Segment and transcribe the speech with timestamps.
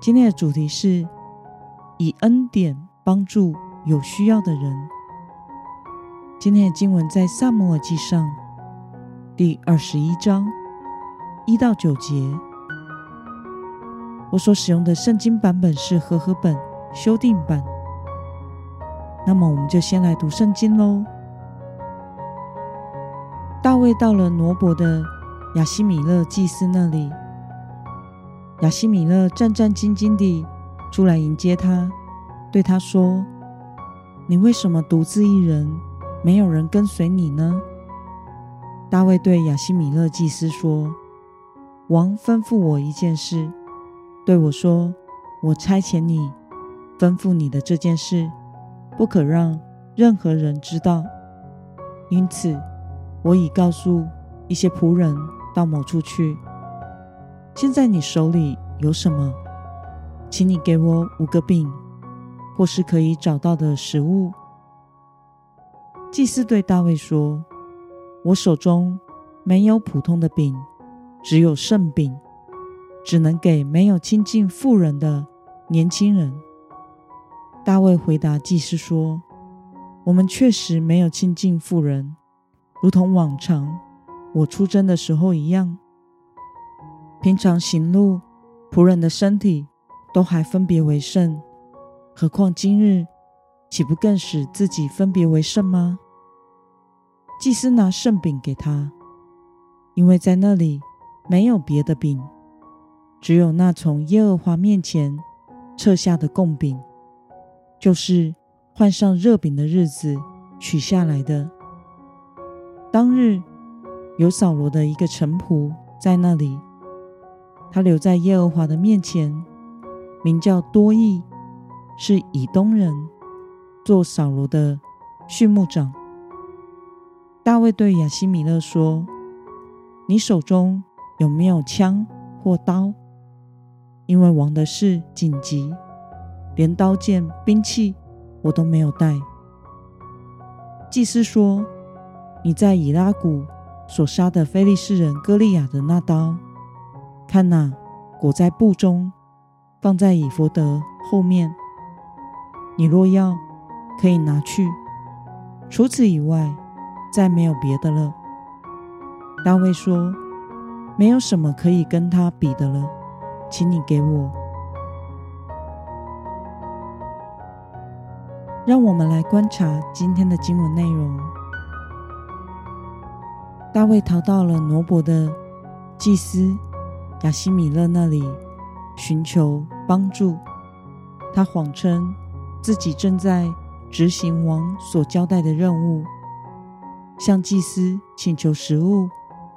[0.00, 1.06] 今天的主题是
[1.98, 3.54] 以恩典帮助
[3.84, 4.88] 有需要的人。
[6.38, 8.26] 今天的经文在撒母耳记上
[9.36, 10.46] 第二十一章
[11.44, 12.14] 一到九节。
[14.32, 16.56] 我所使用的圣经版本是和合本
[16.94, 17.62] 修订版。
[19.26, 21.04] 那么，我们就先来读圣经喽。
[23.62, 25.02] 大卫到了挪伯的
[25.56, 27.12] 亚西米勒祭司那里。
[28.62, 30.44] 亚希米勒战战兢兢地
[30.92, 31.90] 出来迎接他，
[32.52, 33.24] 对他说
[34.28, 35.66] ：“你为什么独自一人，
[36.22, 37.58] 没有人跟随你呢？”
[38.90, 40.94] 大卫对亚希米勒祭司说
[41.88, 43.50] ：“王吩咐我一件事，
[44.26, 44.92] 对我说：
[45.42, 46.30] 我差遣你，
[46.98, 48.30] 吩咐你的这件事，
[48.98, 49.58] 不可让
[49.96, 51.02] 任何人知道。
[52.10, 52.60] 因此，
[53.22, 54.04] 我已告诉
[54.48, 55.16] 一些仆人
[55.54, 56.36] 到某处去。”
[57.60, 59.30] 现在你手里有什么？
[60.30, 61.70] 请你给我五个饼，
[62.56, 64.32] 或是可以找到的食物。
[66.10, 67.44] 祭司对大卫说
[68.24, 68.98] ：“我手中
[69.44, 70.56] 没有普通的饼，
[71.22, 72.16] 只有圣饼，
[73.04, 75.26] 只能给没有亲近妇人的
[75.68, 76.32] 年轻人。”
[77.62, 79.20] 大卫回答祭司说
[80.04, 82.16] ：“我们确实没有亲近妇人，
[82.82, 83.78] 如同往常
[84.32, 85.76] 我出征的时候一样。”
[87.22, 88.18] 平常行路，
[88.70, 89.66] 仆人的身体
[90.14, 91.38] 都还分别为圣，
[92.16, 93.06] 何况今日，
[93.68, 95.98] 岂不更使自己分别为圣吗？
[97.38, 98.90] 祭司拿圣饼给他，
[99.94, 100.80] 因为在那里
[101.28, 102.18] 没有别的饼，
[103.20, 105.14] 只有那从耶和华面前
[105.76, 106.80] 撤下的供饼，
[107.78, 108.34] 就是
[108.74, 110.16] 换上热饼的日子
[110.58, 111.50] 取下来的。
[112.90, 113.42] 当日
[114.16, 116.58] 有扫罗的一个臣仆在那里。
[117.72, 119.32] 他留在耶和华的面前，
[120.24, 121.22] 名叫多益，
[121.96, 122.92] 是以东人，
[123.84, 124.78] 做扫罗的
[125.28, 125.92] 畜牧长。
[127.44, 129.06] 大卫对亚希米勒说
[130.08, 130.82] ：“你手中
[131.18, 132.06] 有没有枪
[132.42, 132.92] 或刀？
[134.06, 135.72] 因为王的事紧急，
[136.56, 137.94] 连刀剑兵器
[138.42, 139.14] 我都没有带。”
[140.90, 141.64] 祭司说
[142.44, 143.44] ：“你在以拉谷
[143.86, 146.36] 所杀的非利士人歌利亚的那刀。”
[147.30, 147.72] 看哪，
[148.18, 149.12] 裹在布中，
[149.80, 151.54] 放在以弗得后面。
[152.76, 153.38] 你若要，
[154.00, 154.68] 可以拿去。
[155.68, 156.52] 除此以外，
[157.12, 158.12] 再没有别的了。
[159.44, 160.12] 大卫说
[160.98, 162.84] ：“没有什么可以跟他比的了，
[163.48, 164.28] 请你给我。”
[168.66, 171.16] 让我们来观察今天的经文内容。
[173.72, 175.32] 大卫逃到了挪伯的
[175.96, 176.52] 祭司。
[177.22, 178.24] 亚希米勒那里
[178.96, 180.36] 寻求帮助，
[181.34, 182.14] 他谎称
[182.62, 183.46] 自己正在
[183.90, 186.02] 执行王所交代的任务，
[187.18, 189.08] 向祭司请求食物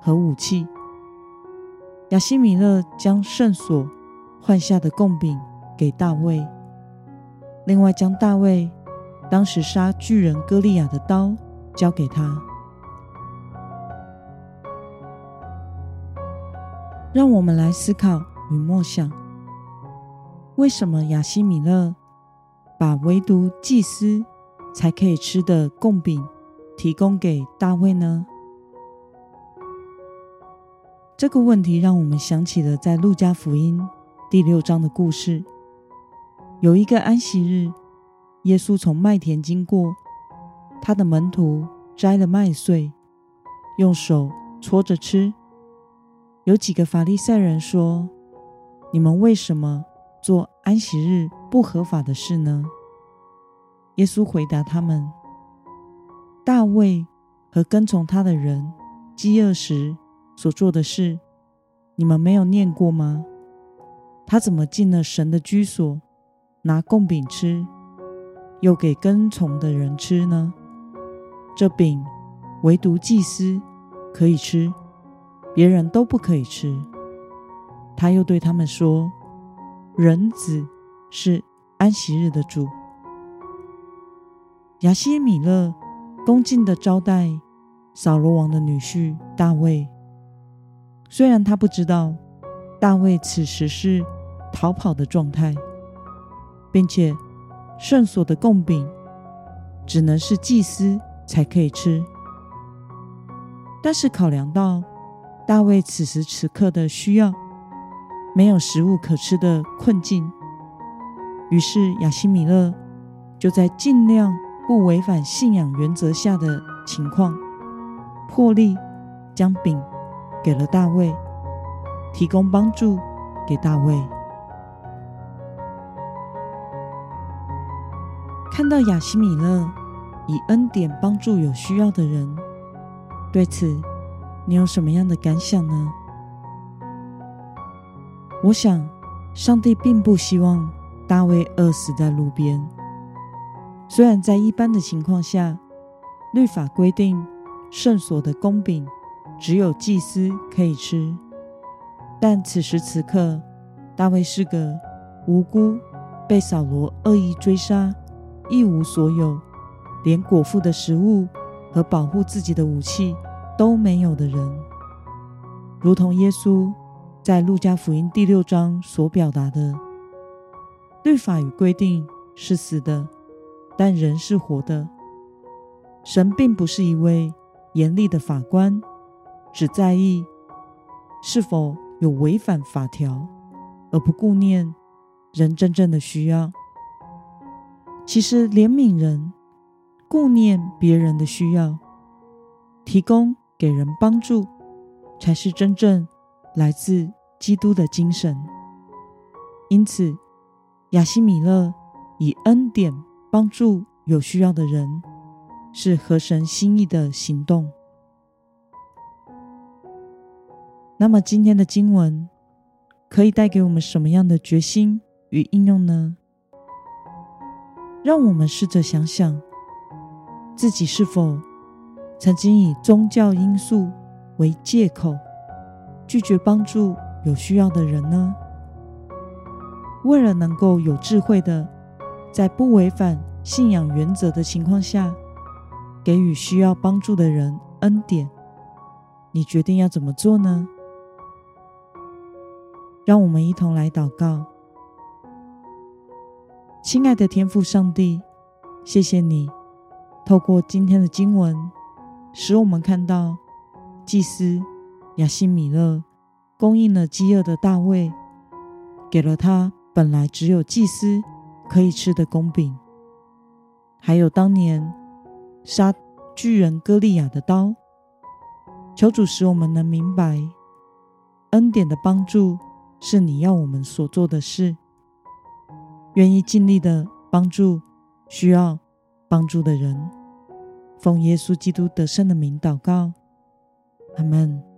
[0.00, 0.66] 和武器。
[2.10, 3.86] 亚希米勒将圣所
[4.40, 5.38] 换下的供饼
[5.76, 6.44] 给大卫，
[7.66, 8.70] 另外将大卫
[9.30, 11.36] 当时杀巨人歌利亚的刀
[11.76, 12.42] 交给他。
[17.12, 18.22] 让我们来思考
[18.52, 19.10] 与默想：
[20.54, 21.92] 为什么亚希米勒
[22.78, 24.24] 把唯独祭司
[24.72, 26.24] 才可以吃的供饼
[26.76, 28.24] 提供给大卫呢？
[31.16, 33.84] 这个问题让我们想起了在路加福音
[34.30, 35.44] 第六章的故事。
[36.60, 37.72] 有一个安息日，
[38.44, 39.92] 耶稣从麦田经过，
[40.80, 41.66] 他的门徒
[41.96, 42.92] 摘了麦穗，
[43.78, 44.30] 用手
[44.60, 45.34] 搓着吃。
[46.50, 48.08] 有几个法利赛人说
[48.92, 49.84] ：“你们为什么
[50.20, 52.64] 做安息日不合法的事呢？”
[53.98, 55.08] 耶稣回答他们
[56.44, 57.06] ：“大卫
[57.52, 58.68] 和跟从他的人
[59.14, 59.96] 饥饿时
[60.36, 61.20] 所做的事，
[61.94, 63.24] 你们没有念过吗？
[64.26, 66.00] 他怎么进了神的居所，
[66.62, 67.64] 拿供饼吃，
[68.60, 70.52] 又给跟从的人吃呢？
[71.56, 72.04] 这饼
[72.64, 73.62] 唯独祭司
[74.12, 74.68] 可以吃。”
[75.54, 76.76] 别人都不可以吃。
[77.96, 79.10] 他又对他们说
[79.96, 80.66] ：“人子
[81.10, 81.42] 是
[81.78, 82.68] 安息日的主。
[84.80, 85.74] 亚希米勒
[86.24, 87.28] 恭敬的招待
[87.92, 89.86] 扫罗王的女婿大卫，
[91.10, 92.14] 虽然他不知道
[92.80, 94.02] 大卫此时是
[94.52, 95.54] 逃跑的状态，
[96.72, 97.14] 并且
[97.78, 98.88] 圣所的供饼
[99.86, 102.02] 只能是祭司才可以吃，
[103.82, 104.82] 但是考量到
[105.50, 107.34] 大卫此时此刻的需要，
[108.36, 110.30] 没有食物可吃的困境，
[111.50, 112.72] 于是亚西米勒
[113.36, 114.32] 就在尽量。
[114.68, 117.34] 不违反信仰原则下的情况，
[118.28, 118.76] 破例
[119.34, 119.82] 将饼
[120.44, 121.12] 给了大卫，
[122.14, 122.96] 提供帮助
[123.48, 124.00] 给大卫。
[128.52, 129.68] 看到亚西米勒
[130.28, 132.36] 以恩典帮助有需要的人，
[133.32, 133.66] 对此
[134.50, 135.92] 你有什么样的感想呢？
[138.42, 138.84] 我想，
[139.32, 140.68] 上帝并不希望
[141.06, 142.60] 大卫饿死在路边。
[143.88, 145.56] 虽然在一般的情况下，
[146.34, 147.24] 律法规定
[147.70, 148.84] 圣所的供饼
[149.38, 151.14] 只有祭司可以吃，
[152.20, 153.40] 但此时此刻，
[153.94, 154.76] 大卫是个
[155.28, 155.78] 无辜、
[156.28, 157.94] 被扫罗恶意追杀、
[158.48, 159.40] 一无所有，
[160.02, 161.28] 连果腹的食物
[161.72, 163.14] 和保护自己的武器
[163.60, 164.58] 都没有的人，
[165.82, 166.72] 如同耶稣
[167.22, 169.78] 在路加福音第六章所表达的：
[171.04, 173.06] 律法与规定是死的。
[173.76, 174.88] 但人是活的。
[176.02, 177.34] 神并不是一位
[177.74, 178.80] 严厉的法官，
[179.52, 180.24] 只在意
[181.22, 183.28] 是否有违反法条，
[183.90, 184.74] 而不顾念
[185.34, 186.50] 人真正的需要。
[188.06, 189.34] 其实，怜悯人、
[190.08, 191.78] 顾念别人的需要、
[192.86, 194.44] 提供给人帮助，
[195.20, 196.08] 才是真正
[196.56, 197.08] 来自
[197.38, 198.36] 基督的精神。
[199.68, 200.16] 因此，
[200.92, 201.72] 亚希米勒
[202.18, 202.92] 以恩典。
[203.32, 204.88] 帮助有需要的人，
[205.72, 207.70] 是合神心意的行动。
[210.98, 212.28] 那么，今天的经文
[213.08, 216.16] 可以带给我们什么样的决心与应用呢？
[218.02, 219.40] 让我们试着想想，
[220.56, 221.38] 自己是否
[222.20, 223.90] 曾经以宗教因素
[224.36, 225.16] 为借口，
[226.06, 226.94] 拒绝帮助
[227.24, 228.34] 有需要的人呢？
[230.04, 231.66] 为了能够有智慧的。
[232.32, 235.12] 在不违反信仰原则的情况下，
[236.04, 238.30] 给予需要帮助的人恩典，
[239.32, 240.68] 你决定要怎么做呢？
[243.04, 244.46] 让我们一同来祷告。
[246.84, 248.22] 亲爱的天父上帝，
[248.84, 249.50] 谢谢你
[250.24, 251.56] 透过今天的经文，
[252.32, 253.36] 使我们看到
[254.04, 254.60] 祭司
[255.16, 256.02] 亚西米勒
[256.58, 258.12] 供应了饥饿的大卫，
[259.10, 261.22] 给了他本来只有祭司。
[261.72, 262.76] 可以吃的供饼，
[264.00, 264.92] 还有当年
[265.62, 265.94] 杀
[266.34, 267.72] 巨人歌利亚的刀。
[268.96, 270.36] 求主使我们能明白，
[271.50, 272.58] 恩典的帮助
[272.98, 274.76] 是你要我们所做的事，
[276.14, 277.80] 愿意尽力的帮助
[278.28, 278.76] 需要
[279.28, 279.96] 帮助的人。
[281.00, 283.12] 奉耶稣基督得胜的名祷告，
[284.16, 284.69] 阿门。